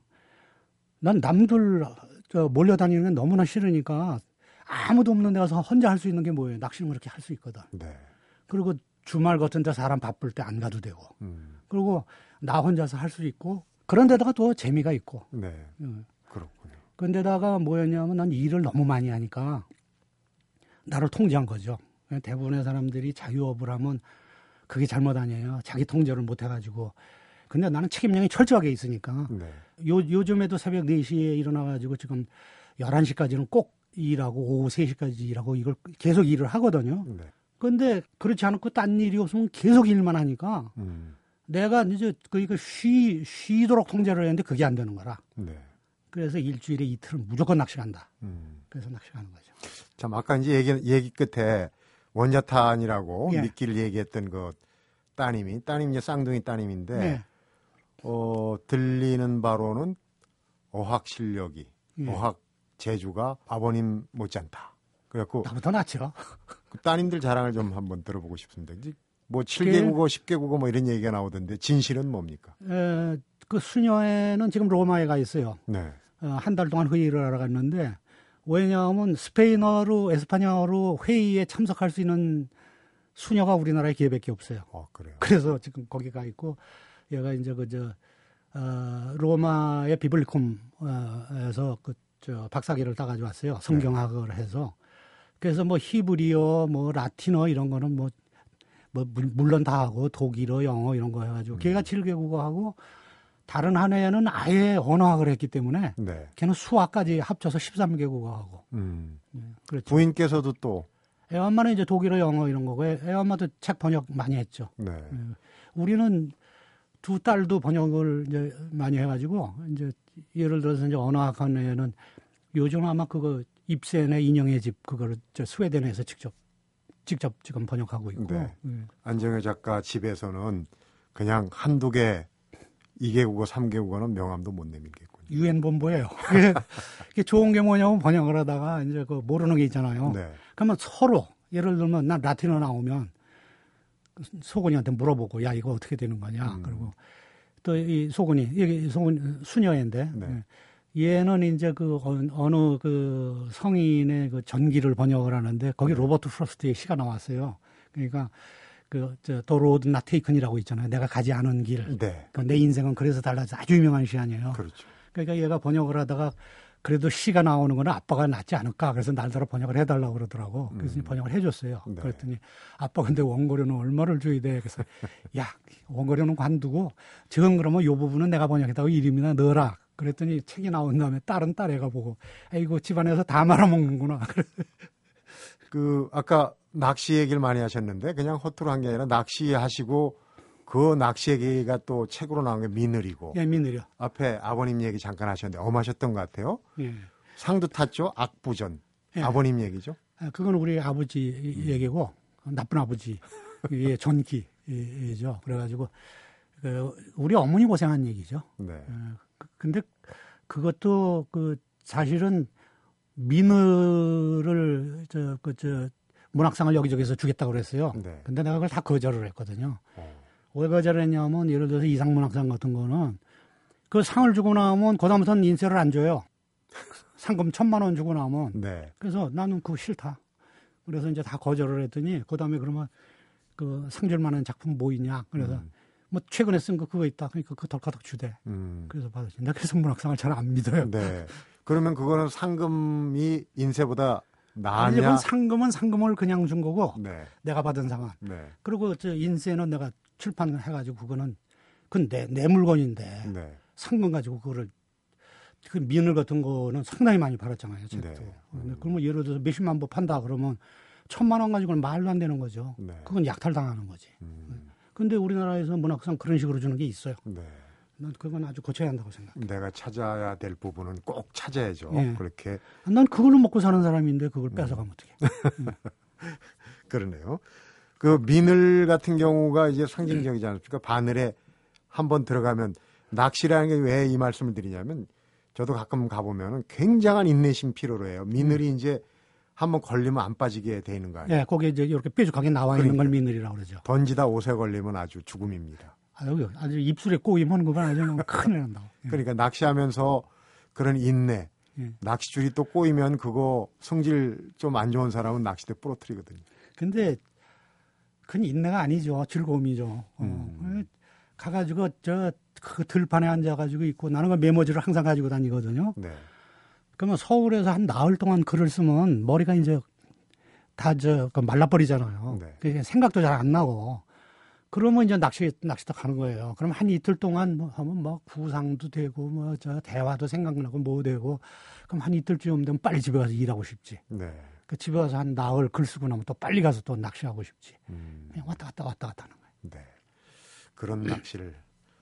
[0.99, 1.83] 난 남들
[2.29, 4.19] 저 몰려다니는 게 너무나 싫으니까
[4.65, 6.57] 아무도 없는 데 가서 혼자 할 수 있는 게 뭐예요?
[6.59, 7.61] 낚시는 그렇게 할 수 있거든.
[7.71, 7.93] 네.
[8.47, 8.73] 그리고
[9.03, 11.01] 주말 같은 데 사람 바쁠 때 안 가도 되고.
[11.21, 11.57] 음.
[11.67, 12.05] 그리고
[12.39, 15.25] 나 혼자서 할 수 있고 그런 데다가 또 재미가 있고.
[15.31, 15.53] 네.
[15.81, 16.05] 응.
[16.29, 16.73] 그렇군요.
[16.95, 19.67] 그런데다가 뭐였냐면 난 일을 너무 많이 하니까
[20.85, 21.77] 나를 통제한 거죠.
[22.23, 23.99] 대부분의 사람들이 자유업을 하면
[24.65, 25.59] 그게 잘못 아니에요.
[25.65, 26.93] 자기 통제를 못 해가지고.
[27.49, 29.27] 근데 나는 책임량이 철저하게 있으니까.
[29.29, 29.51] 네.
[29.89, 32.25] 요, 요즘에도 새벽 4시에 일어나가지고 지금
[32.79, 37.03] 11시까지는 꼭 일하고 오후 3시까지 일하고 이걸 계속 일을 하거든요.
[37.09, 37.25] 네.
[37.57, 41.17] 근데 그렇지 않고 딴 일이 없으면 계속 일만 하니까 음.
[41.51, 45.19] 내가 이제 그 이거 쉬 쉬도록 통제를 했는데 그게 안 되는 거라.
[45.35, 45.59] 네.
[46.09, 48.09] 그래서 일주일에 이틀은 무조건 낚시 간다.
[48.23, 48.63] 음.
[48.69, 49.53] 그래서 낚시 가는 거죠.
[49.97, 51.69] 참 아까 이제 얘기 얘기 끝에
[52.13, 53.41] 원자탄이라고 예.
[53.41, 54.53] 미끼를 얘기했던 그
[55.15, 57.23] 따님이 따님 이제 쌍둥이 따님인데 네.
[58.03, 59.95] 어 들리는 바로는
[60.71, 61.67] 어학 실력이
[61.99, 62.09] 예.
[62.09, 62.39] 어학
[62.77, 64.73] 재주가 아버님 못지않다.
[65.09, 66.13] 그래갖고 나보다 낫죠.
[66.69, 68.73] 그 따님들 자랑을 좀 한번 들어보고 싶습니다.
[69.31, 72.53] 뭐 7개 국어, 10개 국어 뭐 이런 얘기가 나오던데 진실은 뭡니까?
[72.69, 75.57] 에, 그 수녀에는 지금 로마에 가 있어요.
[75.65, 75.91] 네.
[76.21, 77.97] 어, 한달 동안 회의를 하러 갔는데
[78.45, 82.49] 왜냐하면 스페인어로 에스파냐어로 회의에 참석할 수 있는
[83.13, 84.63] 수녀가 우리나라에 기회밖에 없어요.
[84.71, 85.15] 어 그래요.
[85.19, 86.57] 그래서 지금 거기 가 있고
[87.11, 87.93] 얘가 이제 그저
[88.53, 93.57] 어, 로마의 비블리콤에서 그 저 박사기를 따가지고 왔어요.
[93.61, 94.75] 성경학을 해서
[95.39, 98.09] 그래서 뭐 히브리어, 뭐 라틴어 이런 거는 뭐,
[98.91, 102.75] 뭐 물- 물론 다 하고 독일어, 영어 이런 거 해가지고 걔가 7개 국어하고
[103.45, 106.27] 다른 한 해에는 아예 언어학을 했기 때문에 네.
[106.35, 109.19] 걔는 수학까지 합쳐서 13개 국어하고 음.
[109.67, 109.85] 그렇죠.
[109.85, 110.85] 부인께서도 또
[111.33, 114.67] 애 엄마는 이제 독일어, 영어 이런 거고 애, 애 엄마도 책 번역 많이 했죠.
[114.75, 114.91] 네.
[115.73, 116.29] 우리는
[117.01, 119.93] 두 딸도 번역을 이제 많이 해가지고 이제
[120.35, 121.93] 예를 들어서 이제 언어학원 에는
[122.57, 126.33] 요즘 아마 그거 입센의 인형의 집 그거를 저 스웨덴에서 직접
[127.05, 128.55] 직접 지금 번역하고 있고 네.
[128.65, 128.69] 예.
[129.03, 130.67] 안정혜 작가 집에서는
[131.13, 132.27] 그냥 한두 개
[133.01, 135.27] 2개 국어, 3개 국어는 명함도 못 내밀겠군요.
[135.31, 136.07] 유엔 본부예요.
[137.11, 140.11] 이게, 좋은 게 뭐냐면 번역을 하다가 이제 그 모르는 게 있잖아요.
[140.13, 140.31] 네.
[140.55, 143.09] 그러면 서로 예를 들면 난 라틴어 나오면
[144.41, 146.55] 소곤이한테 물어보고 야 이거 어떻게 되는 거냐.
[146.55, 146.63] 음.
[146.63, 146.91] 그리고
[147.63, 150.43] 또 이 소곤이 이게 소곤 수녀인데 네.
[150.97, 151.17] 예.
[151.19, 156.95] 얘는 이제 그 어느- 어느 그 성인의 그 전기를 번역을 하는데 거기 로버트 프로스트의 시가
[156.95, 157.57] 나왔어요.
[157.93, 158.29] 그러니까
[158.89, 160.87] 그 저 The Road Not Taken이라고 있잖아요.
[160.89, 161.97] 내가 가지 않은 길.
[161.97, 162.27] 네.
[162.33, 164.51] 그 내 인생은 그래서 달라져 아주 유명한 시 아니에요.
[164.53, 164.85] 그렇죠.
[165.13, 166.31] 그러니까 얘가 번역을 하다가
[166.81, 168.91] 그래도 시가 나오는 거는 아빠가 낫지 않을까.
[168.93, 170.69] 그래서 날더러 번역을 해달라고 그러더라고.
[170.77, 171.03] 그래서 음.
[171.03, 171.81] 번역을 해줬어요.
[171.87, 172.01] 네.
[172.01, 172.37] 그랬더니
[172.77, 174.59] 아빠 근데 원고료는 얼마를 줘야 돼?
[174.59, 174.83] 그래서
[175.37, 175.45] 야
[175.89, 176.91] 원고료는 관두고
[177.29, 179.77] 지금 그러면 요 부분은 내가 번역했다고 이름이나 넣어라.
[179.95, 182.17] 그랬더니 책이 나온 다음에 딸은 딸 애가 보고
[182.51, 184.19] 아이고 집안에서 다 말아먹는구나.
[185.69, 190.17] 그 아까 낚시 얘기를 많이 하셨는데 그냥 허투루 한 게 아니라 낚시하시고
[190.71, 193.81] 그 낚시 얘기가 또 책으로 나온 게 미늘이고 예, 미느려.
[193.97, 196.59] 앞에 아버님 얘기 잠깐 하셨는데 엄하셨던 것 같아요.
[196.79, 196.93] 예.
[197.35, 198.13] 상도 탔죠.
[198.15, 198.79] 악부전.
[199.17, 199.21] 예.
[199.21, 199.97] 아버님 얘기죠.
[200.19, 201.19] 아, 그건 우리 아버지
[201.67, 202.13] 얘기고
[202.45, 203.19] 나쁜 아버지
[203.71, 205.41] 예, 전기죠.
[205.43, 205.89] 그래가지고
[206.61, 208.41] 그 우리 어머니 고생한 얘기죠.
[208.55, 208.73] 네.
[208.87, 209.81] 어, 그- 근데
[210.47, 212.47] 그것도 그 사실은
[213.15, 215.89] 민으를 저그 저
[216.31, 217.91] 문학상을 여기저기서 주겠다고 그랬어요.
[218.01, 218.21] 네.
[218.23, 219.77] 근데 내가 그걸 다 거절을 했거든요.
[219.97, 220.20] 어.
[220.53, 223.17] 왜 거절했냐면 예를 들어서 이상문학상 같은 거는
[223.89, 226.23] 그 상을 주고 나면 그다음부터는 인쇄를 안 줘요.
[227.17, 228.91] 상금 천만 원 주고 나면 네.
[228.97, 230.19] 그래서 나는 그거 싫다.
[230.85, 232.87] 그래서 이제 다 거절을 했더니 그다음에 그러면
[233.55, 235.23] 그 상줄 만한 작품 뭐 있냐.
[235.29, 235.71] 그래서 음.
[236.09, 237.27] 뭐 최근에 쓴 거 그거 있다.
[237.29, 238.35] 그러니까 그거 덜커덕 주대.
[238.47, 238.85] 음.
[238.89, 239.09] 그래서.
[239.37, 240.89] 내가 그래서 문학상을 잘 안 믿어요.
[240.89, 241.25] 네.
[241.63, 244.21] 그러면 그거는 상금이 인쇄보다
[244.63, 244.97] 아니, 나냐?
[244.97, 247.23] 이건 상금은 상금을 그냥 준 거고 네.
[247.43, 248.09] 내가 받은 상은.
[248.19, 248.49] 네.
[248.63, 251.35] 그리고 저 인쇄는 내가 출판을 해가지고 그거는
[251.89, 253.57] 그건 내, 내 물건인데 네.
[253.75, 254.69] 상금 가지고 그거를
[255.69, 257.87] 그 민을 같은 거는 상당히 많이 팔았잖아요.
[257.87, 258.07] 책도.
[258.07, 258.33] 네.
[258.51, 260.57] 근데 그러면 예를 들어서 몇십만 부 판다 그러면
[261.07, 262.75] 천만 원 가지고는 말도 안 되는 거죠.
[262.79, 262.99] 네.
[263.03, 264.07] 그건 약탈 당하는 거지.
[264.21, 264.71] 음.
[264.93, 267.15] 근데 우리나라에서 문학상 그런 식으로 주는 게 있어요.
[267.23, 267.43] 네.
[267.97, 269.45] 난 그건 아주 고쳐야 한다고 생각해.
[269.45, 271.91] 내가 찾아야 될 부분은 꼭 찾아야죠.
[271.95, 272.15] 예.
[272.17, 272.57] 그렇게
[272.87, 275.15] 난 그걸로 먹고 사는 사람인데 그걸 뺏어가면 어떡해.
[276.89, 277.39] 그러네요.
[278.01, 280.79] 그 미늘 같은 경우가 이제 상징적이지 않습니까?
[280.79, 281.35] 바늘에
[281.87, 282.73] 한번 들어가면
[283.11, 285.05] 낚시라는 게 왜 이 말씀을 드리냐면
[285.53, 288.23] 저도 가끔 가보면은 굉장한 인내심 필요로 해요.
[288.25, 288.75] 미늘이 음.
[288.75, 288.99] 이제
[289.53, 291.41] 한번 걸리면 안 빠지게 돼 있는 거 아니에요?
[291.41, 293.03] 예, 거기에 이제 이렇게 뾰족하게 나와 있는 그러니까.
[293.03, 293.77] 걸 미늘이라고 그러죠.
[293.83, 295.95] 던지다 옷에 걸리면 아주 죽음입니다.
[296.15, 298.87] 아유, 아주 입술에 꼬이면 그건 아주 큰일 난다고.
[299.05, 299.09] 예.
[299.09, 300.23] 그러니까 낚시하면서
[300.73, 301.49] 그런 인내.
[301.77, 301.93] 예.
[301.99, 306.39] 낚시줄이 또 꼬이면 그거 성질 좀 안 좋은 사람은 낚싯대 부러뜨리거든요.
[306.75, 307.17] 근데
[308.31, 309.25] 그건 인내가 아니죠.
[309.27, 309.85] 즐거움이죠.
[309.85, 310.05] 어.
[310.21, 310.85] 음.
[311.35, 315.93] 가가지고 저 그 들판에 앉아가지고 있고 나는 그 메모지를 항상 가지고 다니거든요.
[315.97, 316.11] 네.
[316.95, 319.79] 그러면 서울에서 한 나흘 동안 글을 쓰면 머리가 이제
[320.75, 322.39] 다저 말라버리잖아요.
[322.61, 322.83] 네.
[322.83, 324.01] 생각도 잘 안 나고.
[324.69, 326.53] 그러면 이제 낚시 낚시터 가는 거예요.
[326.57, 331.39] 그럼 한 이틀 동안 뭐 하면 뭐 구상도 되고 뭐 저 대화도 생각나고 뭐 되고
[331.87, 333.97] 그럼 한 이틀쯤 되면 빨리 집에 가서 일하고 싶지.
[334.07, 334.31] 네.
[334.71, 337.73] 그 집에 가서 한 나흘 글 쓰고 나면 또 빨리 가서 또 낚시하고 싶지.
[337.89, 339.51] 음, 그냥 왔다 갔다 왔다 갔다 하는 거예요.
[339.63, 339.85] 네.
[340.75, 341.53] 그런 낚시를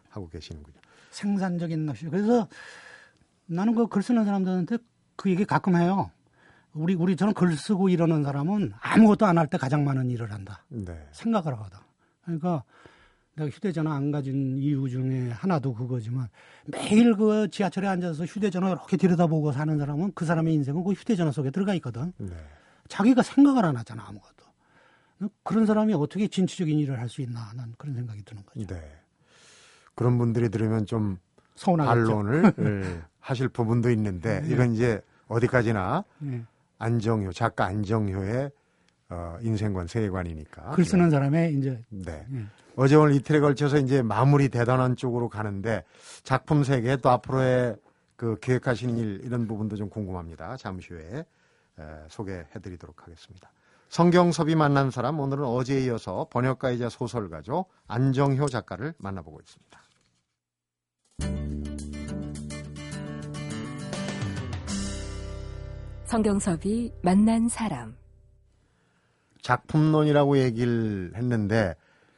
[0.09, 0.75] 하고 계시는군요.
[1.09, 2.05] 생산적인 낚시.
[2.05, 2.47] 그래서
[3.47, 4.77] 나는 그 글 쓰는 사람들한테
[5.15, 6.11] 그 얘기 가끔 해요.
[6.73, 10.63] 우리 우리 저는 글 쓰고 이러는 사람은 아무것도 안 할 때 가장 많은 일을 한다.
[10.67, 11.07] 네.
[11.11, 11.79] 생각을 하거든.
[12.21, 12.63] 그러니까
[13.33, 16.27] 내가 휴대전화 안 가진 이유 중에 하나도 그거지만
[16.67, 21.49] 매일 그 지하철에 앉아서 휴대전화 이렇게 들여다보고 사는 사람은 그 사람의 인생은 그 휴대전화 속에
[21.49, 22.13] 들어가 있거든.
[22.19, 22.35] 네.
[22.89, 24.39] 자기가 생각을 안 하잖아 아무것도.
[25.43, 28.67] 그런 사람이 어떻게 진취적인 일을 할 수 있나 난 그런 생각이 드는 거죠.
[28.67, 28.81] 네.
[29.95, 31.17] 그런 분들이 들으면 좀
[31.55, 31.93] 서운하겠죠.
[32.15, 34.49] 반론을 예, 하실 부분도 있는데 네.
[34.53, 36.43] 이건 이제 어디까지나 네.
[36.77, 38.51] 안정효 작가 안정효의
[39.09, 40.71] 어, 인생관 세계관이니까.
[40.71, 42.25] 글 쓰는 사람의 이제 네.
[42.33, 42.45] 예.
[42.75, 45.83] 어제 오늘 이틀에 걸쳐서 이제 마무리 대단한 쪽으로 가는데
[46.23, 47.75] 작품 세계 또 앞으로의
[48.15, 50.55] 그 계획하시는 일 이런 부분도 좀 궁금합니다.
[50.57, 51.25] 잠시 후에 에,
[52.09, 53.51] 소개해드리도록 하겠습니다.
[53.89, 59.79] 성경섭이 만난 사람 오늘은 어제에 이어서 번역가이자 소설가죠 안정효 작가를 만나보고 있습니다.
[66.05, 67.95] 성경섭이 만난 사람.
[69.43, 71.75] 작품론이라고 얘기를 했는데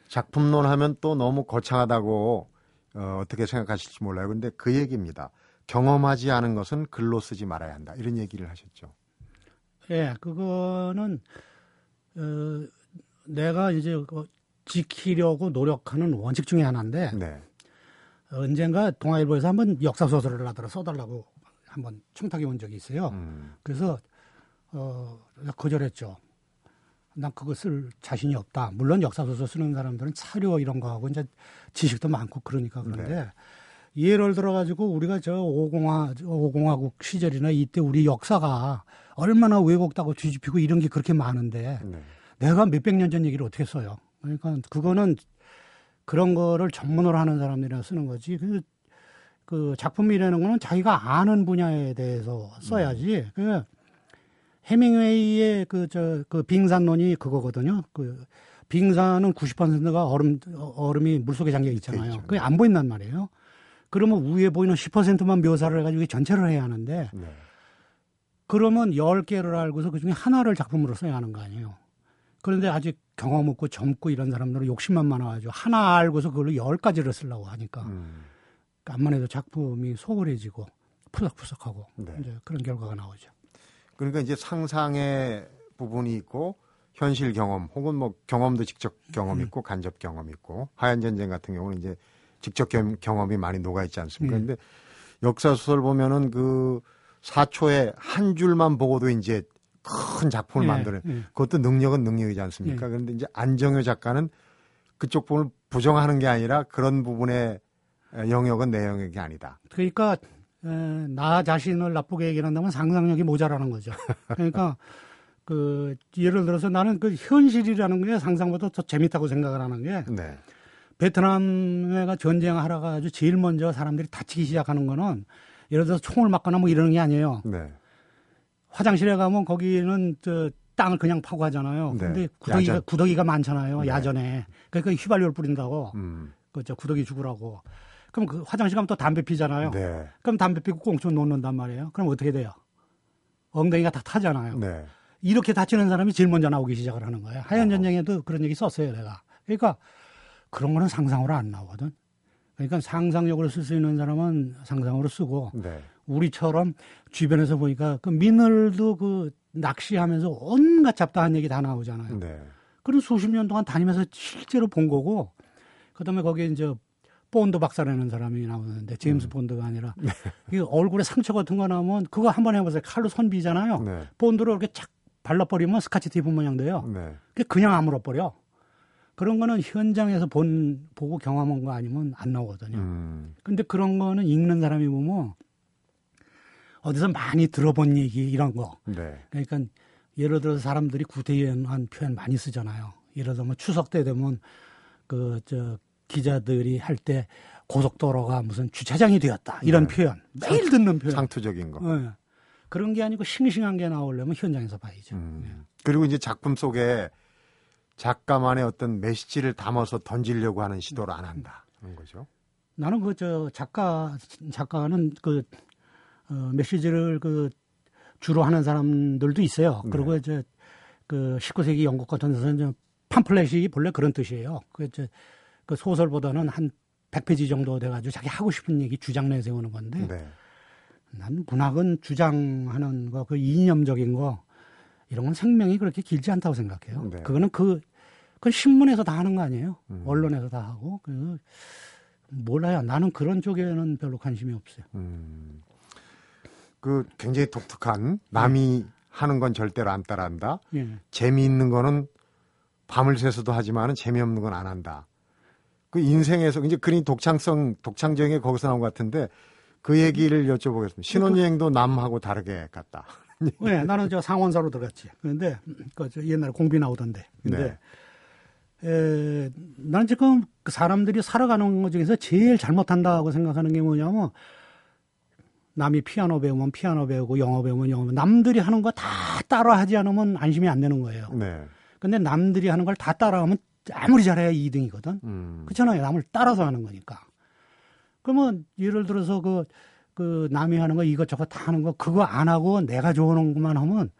[0.07, 2.49] 작품론 하면 또 너무 거창하다고
[2.95, 4.27] 어, 어떻게 생각하실지 몰라요.
[4.27, 5.29] 근데 그 얘기입니다.
[5.67, 7.93] 경험하지 않은 것은 글로 쓰지 말아야 한다.
[7.95, 8.93] 이런 얘기를 하셨죠.
[9.89, 11.19] 예, 그거는
[12.15, 12.67] 어,
[13.25, 14.27] 내가 이제 그
[14.65, 17.41] 지키려고 노력하는 원칙 중에 하나인데 네.
[18.31, 21.25] 언젠가 동아일보에서 한번 역사 소설을 하더라 써달라고
[21.65, 23.09] 한번 청탁이 온 적이 있어요.
[23.09, 23.97] 음, 그래서
[24.71, 25.19] 어
[25.57, 26.17] 거절했죠.
[27.15, 28.71] 난 그거 쓸 자신이 없다.
[28.73, 31.25] 물론 역사 소설 쓰는 사람들은 사료 이런 거 하고 이제
[31.73, 33.31] 지식도 많고 그러니까 그런데
[33.97, 38.83] 예를 들어 가지고 우리가 저 오공화 오공화국 시절이나 이때 우리 역사가
[39.21, 42.01] 얼마나 왜곡되고 뒤집히고 이런 게 그렇게 많은데 네.
[42.39, 43.97] 내가 몇백 년 전 얘기를 어떻게 써요?
[44.21, 45.15] 그러니까 그거는
[46.05, 48.37] 그런 거를 전문으로 하는 사람들이나 쓰는 거지.
[48.37, 48.61] 그,
[49.45, 53.27] 그 작품이라는 거는 자기가 아는 분야에 대해서 써야지.
[53.35, 53.61] 그
[54.65, 57.83] 해밍웨이의 그, 저, 그 빙산론이 그거거든요.
[57.93, 58.23] 그
[58.69, 60.39] 빙산은 90%가 얼음,
[60.75, 62.11] 얼음이 물속에 잠겨 있잖아요.
[62.11, 62.21] 있죠.
[62.23, 63.29] 그게 안 보인단 말이에요.
[63.89, 67.27] 그러면 위에 보이는 10%만 묘사를 해가지고 전체를 해야 하는데 네.
[68.51, 71.73] 그러면 10개를 알고서 그 중에 하나를 작품으로 써야 하는 거 아니에요.
[72.41, 77.83] 그런데 아직 경험 없고 젊고 이런 사람들은 욕심만 많아가지고 하나 알고서 그걸로 10가지를 쓰려고 하니까
[77.83, 78.25] 음,
[78.83, 80.65] 암만 해도 작품이 소홀해지고
[81.13, 82.13] 푸석푸석하고 네.
[82.19, 83.31] 이제 그런 결과가 나오죠.
[83.95, 86.57] 그러니까 이제 상상의 부분이 있고
[86.93, 89.43] 현실 경험 혹은 뭐 경험도 직접 경험 음.
[89.43, 91.95] 있고 간접 경험 있고 하얀 전쟁 같은 경우는 이제
[92.41, 94.35] 직접 겸- 경험이 많이 녹아 있지 않습니까?
[94.35, 94.45] 음.
[94.47, 94.61] 근데
[95.23, 96.81] 역사 소설 보면은 그
[97.21, 99.43] 사초에 한 줄만 보고도 이제
[99.83, 101.23] 큰 작품을 예, 만드는 예.
[101.33, 102.87] 그것도 능력은 능력이지 않습니까?
[102.87, 104.29] 그런데 이제 안정효 작가는
[104.97, 107.59] 그쪽 부분을 부정하는 게 아니라 그런 부분의
[108.29, 109.59] 영역은 내 영역이 아니다.
[109.71, 110.17] 그러니까
[110.63, 113.91] 에, 나 자신을 나쁘게 얘기한다면 상상력이 모자라는 거죠.
[114.27, 114.77] 그러니까
[115.43, 120.37] 그 예를 들어서 나는 그 현실이라는 게 상상보다 더 재밌다고 생각을 하는 게 네.
[120.99, 125.25] 베트남에가 전쟁하러 가지고 제일 먼저 사람들이 다치기 시작하는 거는
[125.71, 127.41] 예를 들어서 총을 맞거나 뭐 이러는 게 아니에요.
[127.45, 127.71] 네.
[128.69, 131.93] 화장실에 가면 거기는 저 땅을 그냥 파고 하잖아요.
[131.93, 131.97] 네.
[131.99, 132.81] 근데 구더기가 야전.
[132.85, 133.81] 구더기가 많잖아요.
[133.81, 133.87] 네.
[133.87, 134.45] 야전에.
[134.69, 135.91] 그러니까 휘발유를 뿌린다고.
[135.95, 136.33] 음.
[136.51, 137.61] 그저 구더기 죽으라고.
[138.11, 139.71] 그럼 그 화장실 가면 또 담배 피잖아요.
[139.71, 140.07] 네.
[140.21, 141.91] 그럼 담배 피고 꽁초 놓는단 말이에요.
[141.93, 142.51] 그럼 어떻게 돼요?
[143.51, 144.57] 엉덩이가 다 타잖아요.
[144.57, 144.85] 네.
[145.21, 147.41] 이렇게 다치는 사람이 제일 먼저 나오기 시작을 하는 거예요.
[147.45, 149.21] 하얀 전쟁에도 그런 얘기 썼어요, 내가.
[149.45, 149.77] 그러니까
[150.49, 151.91] 그런 거는 상상으로 안 나오거든.
[152.67, 155.79] 그러니까 상상력으로 쓸 수 있는 사람은 상상으로 쓰고 네.
[156.05, 156.73] 우리처럼
[157.11, 162.19] 주변에서 보니까 그 미늘도 그 낚시하면서 온갖 잡다한 얘기 다 나오잖아요.
[162.19, 162.39] 네.
[162.83, 165.31] 그런 수십 년 동안 다니면서 실제로 본 거고,
[165.93, 166.73] 그 다음에 거기에 이제
[167.29, 169.93] 본드 박사라는 사람이 나오는데, 제임스 본드가 아니라,
[170.51, 172.81] 이 얼굴에 상처 같은 거 나오면 그거 한번 해보세요.
[172.83, 173.79] 칼로 손 비잖아요.
[173.79, 174.03] 네.
[174.17, 174.89] 본드를 이렇게 착
[175.23, 176.83] 발라버리면 스카치 테이프 모양 돼요.
[176.91, 177.15] 네.
[177.47, 178.33] 그냥 아물어버려.
[179.21, 182.75] 그런 거는 현장에서 본, 보고 경험한 거 아니면 안 나오거든요.
[182.79, 183.35] 음.
[183.43, 185.33] 근데 그런 거는 읽는 사람이 보면
[186.81, 188.79] 어디서 많이 들어본 얘기 이런 거.
[188.85, 189.13] 네.
[189.29, 189.59] 그러니까
[190.17, 192.93] 예를 들어서 사람들이 구태의한 표현 많이 쓰잖아요.
[193.15, 194.39] 예를 들면 추석 때 되면
[195.05, 197.27] 그 저 기자들이 할 때
[197.67, 199.95] 고속도로가 무슨 주차장이 되었다 이런 네.
[199.95, 201.11] 표현 매일 듣는 표현.
[201.15, 201.79] 상투적인 거.
[201.95, 202.09] 예.
[202.69, 205.15] 그런 게 아니고 싱싱한 게 나오려면 현장에서 봐야죠.
[205.15, 205.63] 음.
[205.83, 207.07] 그리고 이제 작품 속에
[208.01, 211.65] 작가만의 어떤 메시지를 담아서 던지려고 하는 시도를 안 한다.
[211.79, 212.25] 그런 거죠.
[212.73, 214.17] 나는 그 저 작가
[214.51, 215.43] 작가는 그
[216.27, 217.51] 어, 메시지를 그
[218.19, 219.81] 주로 하는 사람들도 있어요.
[219.83, 219.91] 네.
[219.91, 220.41] 그리고 이제
[221.05, 222.73] 그 19세기 영국 같은 데서는
[223.09, 224.61] 팜플렛이 본래 그런 뜻이에요.
[224.71, 225.07] 그 이제
[225.67, 226.71] 그 소설보다는 한
[227.11, 230.27] 100페이지 정도 돼가지고 자기 하고 싶은 얘기 주장 내세우는 건데 네.
[231.11, 234.41] 난 문학은 주장하는 거, 그 이념적인 거
[235.09, 237.09] 이런 건 생명이 그렇게 길지 않다고 생각해요.
[237.11, 237.21] 네.
[237.21, 237.81] 그거는 그,
[238.41, 239.77] 그 신문에서 다 하는 거 아니에요.
[239.91, 240.03] 음.
[240.05, 241.37] 언론에서 다 하고 그
[242.29, 242.81] 몰라요.
[242.81, 244.85] 나는 그런 쪽에는 별로 관심이 없어요.
[244.95, 245.61] 음.
[246.79, 250.59] 그 굉장히 독특한 남이 하는 건 절대로 안 따라한다.
[250.75, 250.87] 예.
[251.11, 252.07] 재미있는 거는
[252.87, 255.05] 밤을 새서도 하지만은 재미없는 건 안 한다.
[255.91, 259.27] 그 인생에서 이제 그린 독창성 독창적인 게 거기서 나온 것 같은데
[259.83, 261.03] 그 얘기를 여쭤보겠습니다.
[261.03, 263.05] 신혼여행도 남하고 다르게 갔다.
[263.59, 265.09] 네, 나는 저 상원사로 들어갔지.
[265.21, 265.59] 그런데
[265.95, 267.27] 그저 옛날에 공비 나오던데.
[267.43, 267.77] 근데
[268.83, 274.29] 에, 나는 지금 그 사람들이 살아가는 것 중에서 제일 잘못한다고 생각하는 게 뭐냐면
[275.73, 279.07] 남이 피아노 배우면 피아노 배우고 영어 배우면 영어 배우고 남들이 하는 거 다
[279.47, 281.27] 따라 하지 않으면 안심이 안 되는 거예요.
[281.33, 281.61] 네.
[281.99, 283.57] 근데 남들이 하는 걸 다 따라하면
[283.93, 285.23] 아무리 잘해야 2등이거든.
[285.23, 285.63] 음.
[285.65, 286.01] 그렇잖아요.
[286.01, 287.21] 남을 따라서 하는 거니까.
[288.21, 289.65] 그러면 예를 들어서 그,
[290.13, 294.11] 그 남이 하는 거 이것저것 다 하는 거 그거 안 하고 내가 좋아하는 것만 하면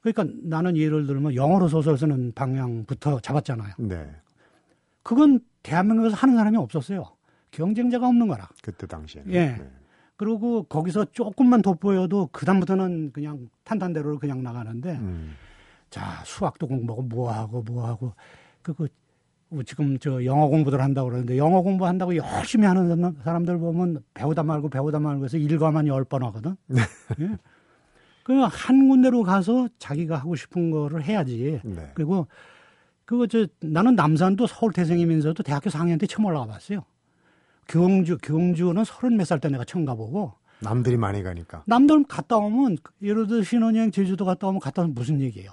[0.00, 3.74] 그러니까 나는 예를 들면 영어로 소설 쓰는 방향부터 잡았잖아요.
[3.78, 4.10] 네.
[5.02, 7.04] 그건 대한민국에서 하는 사람이 없었어요.
[7.50, 8.48] 경쟁자가 없는 거라.
[8.62, 9.32] 그때 당시에는.
[9.32, 9.46] 예.
[9.56, 9.70] 네.
[10.16, 15.34] 그리고 거기서 조금만 돋보여도 그다음부터는 그냥 탄탄대로 그냥 나가는데 음.
[15.88, 18.12] 자, 수학도 공부하고 뭐하고 뭐하고
[18.62, 18.86] 그거
[19.64, 25.00] 지금 저 영어 공부들 한다고 그러는데 영어 공부한다고 열심히 하는 사람들 보면 배우다 말고 배우다
[25.00, 26.54] 말고 해서 일과만 열 번 하거든.
[27.20, 27.36] 예?
[28.24, 31.60] 그한 군데로 가서 자기가 하고 싶은 거를 해야지.
[31.64, 31.90] 네.
[31.94, 32.26] 그리고
[33.04, 36.84] 그거 저 나는 남산도 서울 태생이면서도 대학교 4학년 때 처음 올라가 봤어요.
[37.66, 41.62] 경주 경주는 서른 몇 살 때 내가 처음 가보고 남들이 많이 가니까.
[41.66, 45.50] 남들 갔다 오면 예를 들어 신혼여행 제주도 갔다 오면 갔다 오면 무슨 얘기예요?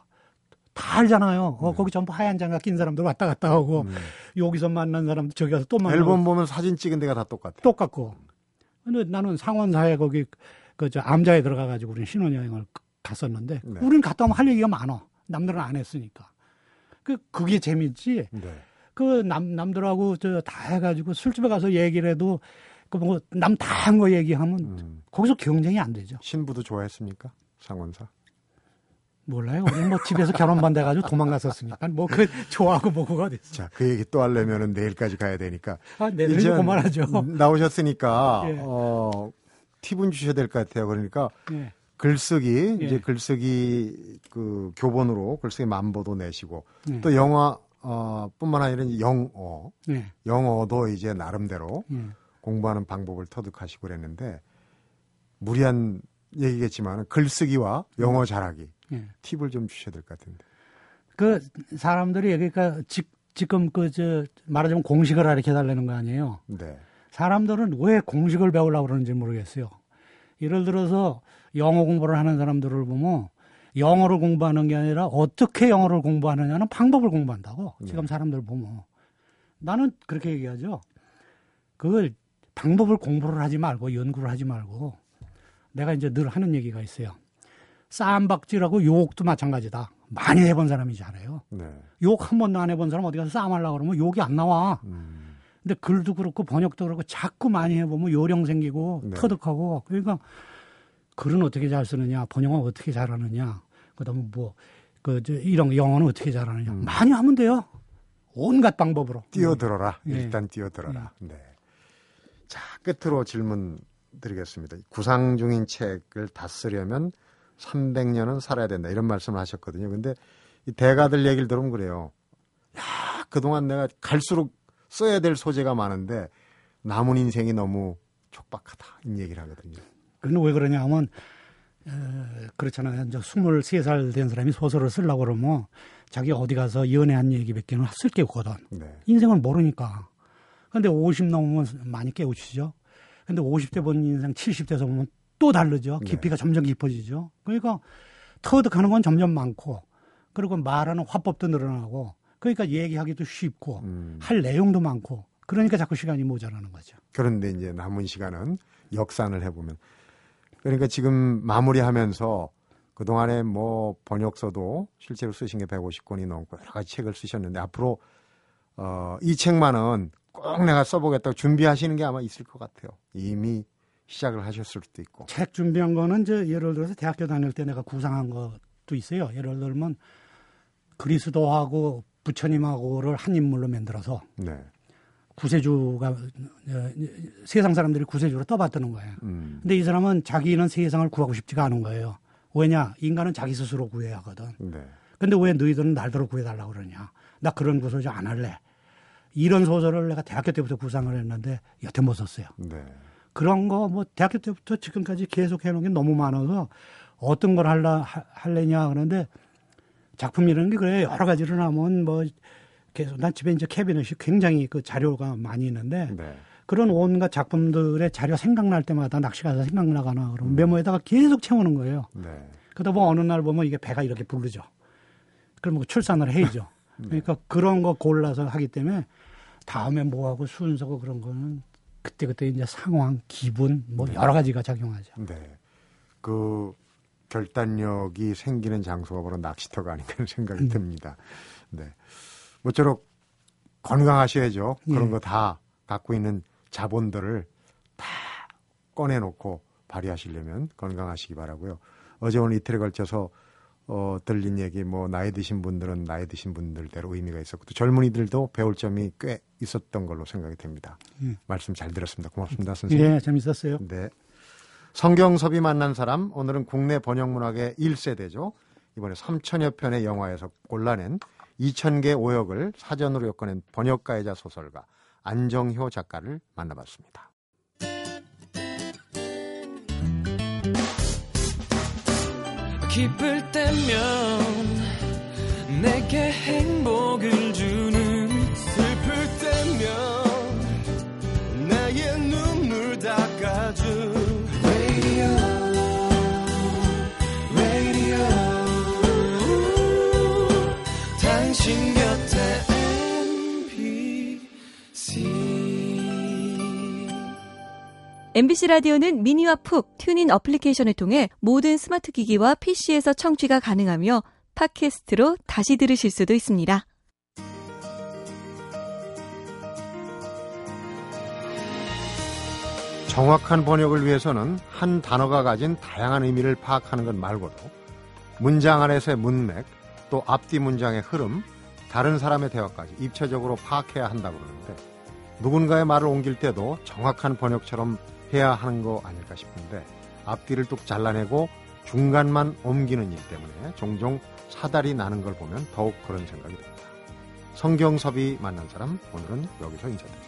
[0.73, 1.57] 다 알잖아요.
[1.59, 3.95] 어, 거기 전부 하얀 장갑 낀 사람들 왔다 갔다 하고 음.
[4.35, 7.55] 여기서 만난 사람들 저기 가서 또 만나고 앨범 보면 사진 찍은 데가 다 똑같아.
[7.63, 8.13] 똑같고.
[8.83, 10.25] 근데 나는 상원사에 거기
[10.77, 12.65] 그 저 암자에 들어가 가지고 우리는 신혼여행을
[13.03, 13.79] 갔었는데 네.
[13.81, 15.03] 우리는 갔다 오면 할 얘기가 많아.
[15.25, 16.29] 남들은 안 했으니까.
[17.03, 18.27] 그 그게 재밌지.
[18.31, 18.61] 네.
[18.93, 22.39] 그남 남들하고 저 다 해가지고 술집에 가서 얘기를 해도
[22.89, 25.03] 그 뭐 남 다 한 거 얘기하면 음.
[25.11, 26.17] 거기서 경쟁이 안 되죠.
[26.21, 27.31] 신부도 좋아했습니까?
[27.59, 28.07] 상원사.
[29.25, 29.65] 몰라요.
[29.73, 33.53] 우리 뭐 집에서 결혼 반대가지고 도망갔었으니까 뭐 그 좋아하고 뭐고가 됐어.
[33.53, 35.77] 자, 그 얘기 또 하려면은 내일까지 가야 되니까.
[35.99, 37.05] 아, 내일 이제 그만하죠.
[37.25, 38.57] 나오셨으니까 예.
[38.61, 39.29] 어,
[39.87, 40.87] 팁은 주셔야 될 것 같아요.
[40.87, 41.71] 그러니까 예.
[41.97, 42.85] 글쓰기 예.
[42.85, 47.01] 이제 글쓰기 그 교본으로 글쓰기 만보도 내시고 예.
[47.01, 50.05] 또 영화 어, 뿐만 아니라 영어 예.
[50.25, 52.05] 영어도 이제 나름대로 예.
[52.41, 54.41] 공부하는 방법을 터득하시고 그랬는데
[55.39, 56.01] 무리한
[56.35, 59.05] 얘기겠지만 글쓰기와 영어 잘하기 예.
[59.21, 60.43] 팁을 좀 주셔야 될 것 같은데.
[61.15, 61.39] 그
[61.77, 63.01] 사람들이 그러니까 지,
[63.33, 66.39] 지금 그 저 말하자면 공식을 가르쳐 달라는 거 아니에요.
[66.47, 66.77] 네.
[67.11, 69.69] 사람들은 왜 공식을 배우려고 그러는지 모르겠어요.
[70.41, 71.21] 예를 들어서
[71.55, 73.29] 영어 공부를 하는 사람들을 보면
[73.75, 77.73] 영어를 공부하는 게 아니라 어떻게 영어를 공부하느냐는 방법을 공부한다고.
[77.85, 78.07] 지금 네.
[78.07, 78.81] 사람들 보면.
[79.59, 80.81] 나는 그렇게 얘기하죠.
[81.77, 82.13] 그걸
[82.55, 84.93] 방법을 공부를 하지 말고 연구를 하지 말고
[85.71, 87.13] 내가 이제 늘 하는 얘기가 있어요.
[87.89, 89.91] 쌈박질하고 욕도 마찬가지다.
[90.09, 91.41] 많이 해본 사람이 잘해요.
[91.49, 91.65] 네.
[92.01, 94.79] 욕한 번도 안 해본 사람 어디 가서 쌈하려고 그러면 욕이 안 나와.
[94.85, 95.26] 음.
[95.67, 99.17] 근데 글도 그렇고 번역도 그렇고 자꾸 많이 해보면 요령 생기고 네.
[99.17, 100.17] 터득하고 그러니까
[101.15, 103.61] 글은 어떻게 잘 쓰느냐 번역은 어떻게 잘하느냐
[103.95, 104.53] 그다음에 뭐
[105.07, 106.83] 그 이런 영어는 어떻게 잘하느냐 음.
[106.83, 107.63] 많이 하면 돼요
[108.35, 110.01] 온갖 방법으로 뛰어들어라.
[110.09, 110.11] 예.
[110.11, 111.13] 일단 뛰어들어라.
[111.19, 111.41] 네.
[112.47, 113.79] 자, 끝으로 질문
[114.19, 114.77] 드리겠습니다.
[114.89, 117.13] 구상 중인 책을 다 쓰려면
[117.57, 118.89] 300년은 살아야 된다.
[118.89, 119.89] 이런 말씀을 하셨거든요.
[119.89, 120.13] 근데
[120.67, 122.11] 이 대가들 얘기를 들으면 그래요.
[122.77, 122.81] 야,
[123.29, 124.53] 그동안 내가 갈수록
[124.89, 126.27] 써야 될 소재가 많은데
[126.81, 127.97] 남은 인생이 너무
[128.31, 128.85] 촉박하다.
[129.05, 129.77] 이 얘기를 하거든요.
[130.19, 131.07] 그는 왜 그러냐 하면
[131.87, 131.91] 에,
[132.57, 135.65] 그렇잖아요 이제 23살 된 사람이 소설을 쓰려고 그러면
[136.09, 138.99] 자기 어디 가서 연애한 얘기밖에 쓸 게 없거든 네.
[139.05, 140.07] 인생을 모르니까.
[140.69, 142.73] 근데 50 넘으면 많이 깨우치죠.
[143.25, 145.07] 근데 50대 본 인생 70대에서 보면
[145.39, 145.99] 또 다르죠.
[146.01, 146.11] 네.
[146.11, 147.31] 깊이가 점점 깊어지죠.
[147.43, 147.79] 그러니까
[148.41, 149.81] 터득하는 건 점점 많고
[150.33, 154.19] 그리고 말하는 화법도 늘어나고 그러니까 얘기하기도 쉽고 음.
[154.21, 156.97] 할 내용도 많고 그러니까 자꾸 시간이 모자라는 거죠.
[157.13, 158.57] 그런데 이제 남은 시간은
[158.93, 159.77] 역산을 해보면
[160.61, 162.49] 그러니까 지금 마무리하면서
[162.93, 167.99] 그동안에 뭐 번역서도 실제로 쓰신 게 150권이 넘고 여러 가지 책을 쓰셨는데 앞으로
[168.75, 172.91] 어, 이 책만은 꼭 내가 써보겠다고 준비하시는 게 아마 있을 것 같아요.
[173.13, 173.63] 이미
[174.07, 175.25] 시작을 하셨을 수도 있고.
[175.27, 179.29] 책 준비한 거는 이제 예를 들어서 대학교 다닐 때 내가 구상한 것도 있어요.
[179.33, 179.95] 예를 들면
[180.97, 184.59] 그리스도하고 부처님하고를 한 인물로 만들어서 네.
[185.35, 186.17] 구세주가 어,
[187.45, 189.13] 세상 사람들이 구세주로 떠받드는 거예요.
[189.23, 189.59] 음.
[189.61, 192.17] 근데 이 사람은 자기는 세상을 구하고 싶지가 않은 거예요.
[192.53, 192.93] 왜냐?
[193.01, 194.47] 인간은 자기 스스로 구해야 하거든.
[194.57, 194.83] 네.
[195.19, 197.11] 근데 왜 너희들은 날더러 구해달라고 그러냐?
[197.39, 198.57] 나 그런 구소주 안 할래.
[199.35, 202.47] 이런 소설을 내가 대학교 때부터 구상을 했는데 여태 못 썼어요.
[202.57, 202.83] 네.
[203.33, 206.67] 그런 거 뭐 대학교 때부터 지금까지 계속 해놓은 게 너무 많아서
[207.17, 209.27] 어떤 걸 할라, 하- 할래냐 그러는데
[210.17, 212.25] 작품이라는 게 그래 여러 가지로 나면 뭐
[212.93, 216.35] 계속 난 집에 이제 캐비넷이 굉장히 그 자료가 많이 있는데 네.
[216.65, 222.07] 그런 온갖 작품들의 자료 생각날 때마다 낚시 가서 생각나거나 그러면 메모에다가 계속 채우는 거예요.
[222.13, 222.29] 네.
[222.73, 224.61] 그러다 보면 어느 날 보면 이게 배가 이렇게 부르죠.
[225.61, 226.67] 그러면 출산을 해야죠.
[226.97, 229.05] 그러니까 그런 거 골라서 하기 때문에
[229.65, 231.61] 다음에 뭐 하고 순서고 그런 거는
[232.01, 235.13] 그때 그때 이제 상황, 기분 뭐 여러 가지가 작용하죠.
[235.17, 235.57] 네.
[236.21, 236.73] 그
[237.29, 240.69] 결단력이 생기는 장소가 바로 낚시터가 아닌가 하는 생각이 음.
[240.69, 241.17] 듭니다.
[241.69, 241.93] 네.
[242.61, 243.07] 모쪼록
[243.81, 244.77] 건강하셔야죠.
[244.85, 245.09] 그런 예.
[245.11, 247.45] 거다 갖고 있는 자본들을
[247.95, 248.05] 다
[248.95, 251.79] 꺼내놓고 발휘하시려면 건강하시기 바라고요.
[252.19, 253.29] 어제 오늘 이틀에 걸쳐서
[253.89, 258.75] 어, 들린 얘기 뭐 나이 드신 분들은 나이 드신 분들대로 의미가 있었고 또 젊은이들도 배울
[258.75, 260.97] 점이 꽤 있었던 걸로 생각이 됩니다.
[261.23, 261.37] 예.
[261.47, 262.29] 말씀 잘 들었습니다.
[262.29, 263.13] 고맙습니다, 선생님.
[263.13, 263.77] 예, 재밌었어요.
[263.87, 264.09] 네.
[264.97, 268.53] 성경섭이 만난 사람 오늘은 국내 번역 문학의 1세대죠.
[268.97, 271.19] 이번에 3천여 편의 영화에서 골라낸
[271.59, 274.87] 2,000개 오역을 사전으로 엮어낸 번역가이자 소설가
[275.21, 277.29] 안정효 작가를 만나봤습니다.
[282.89, 284.39] 기쁠 때면
[285.79, 287.46] 내게 행복을
[308.37, 314.21] MBC 라디오는 미니와 푹 튜닝 어플리케이션을 통해 모든 스마트 기기와 PC에서 청취가 가능하며
[314.53, 316.85] 팟캐스트로 다시 들으실 수도 있습니다.
[323.07, 327.55] 정확한 번역을 위해서는 한 단어가 가진 다양한 의미를 파악하는 것 말고도
[328.39, 329.65] 문장 안에서의 문맥,
[330.11, 331.41] 또 앞뒤 문장의 흐름,
[331.89, 334.75] 다른 사람의 대화까지 입체적으로 파악해야 한다고 그러는데
[335.39, 337.97] 누군가의 말을 옮길 때도 정확한 번역처럼
[338.33, 339.85] 해야 하는 거 아닐까 싶은데
[340.25, 341.49] 앞뒤를 뚝 잘라내고
[341.85, 346.83] 중간만 옮기는 일 때문에 종종 사달이 나는 걸 보면 더욱 그런 생각이 듭니다.
[347.55, 350.26] 성경섭이 만난 사람 오늘은 여기서 인사드립니다.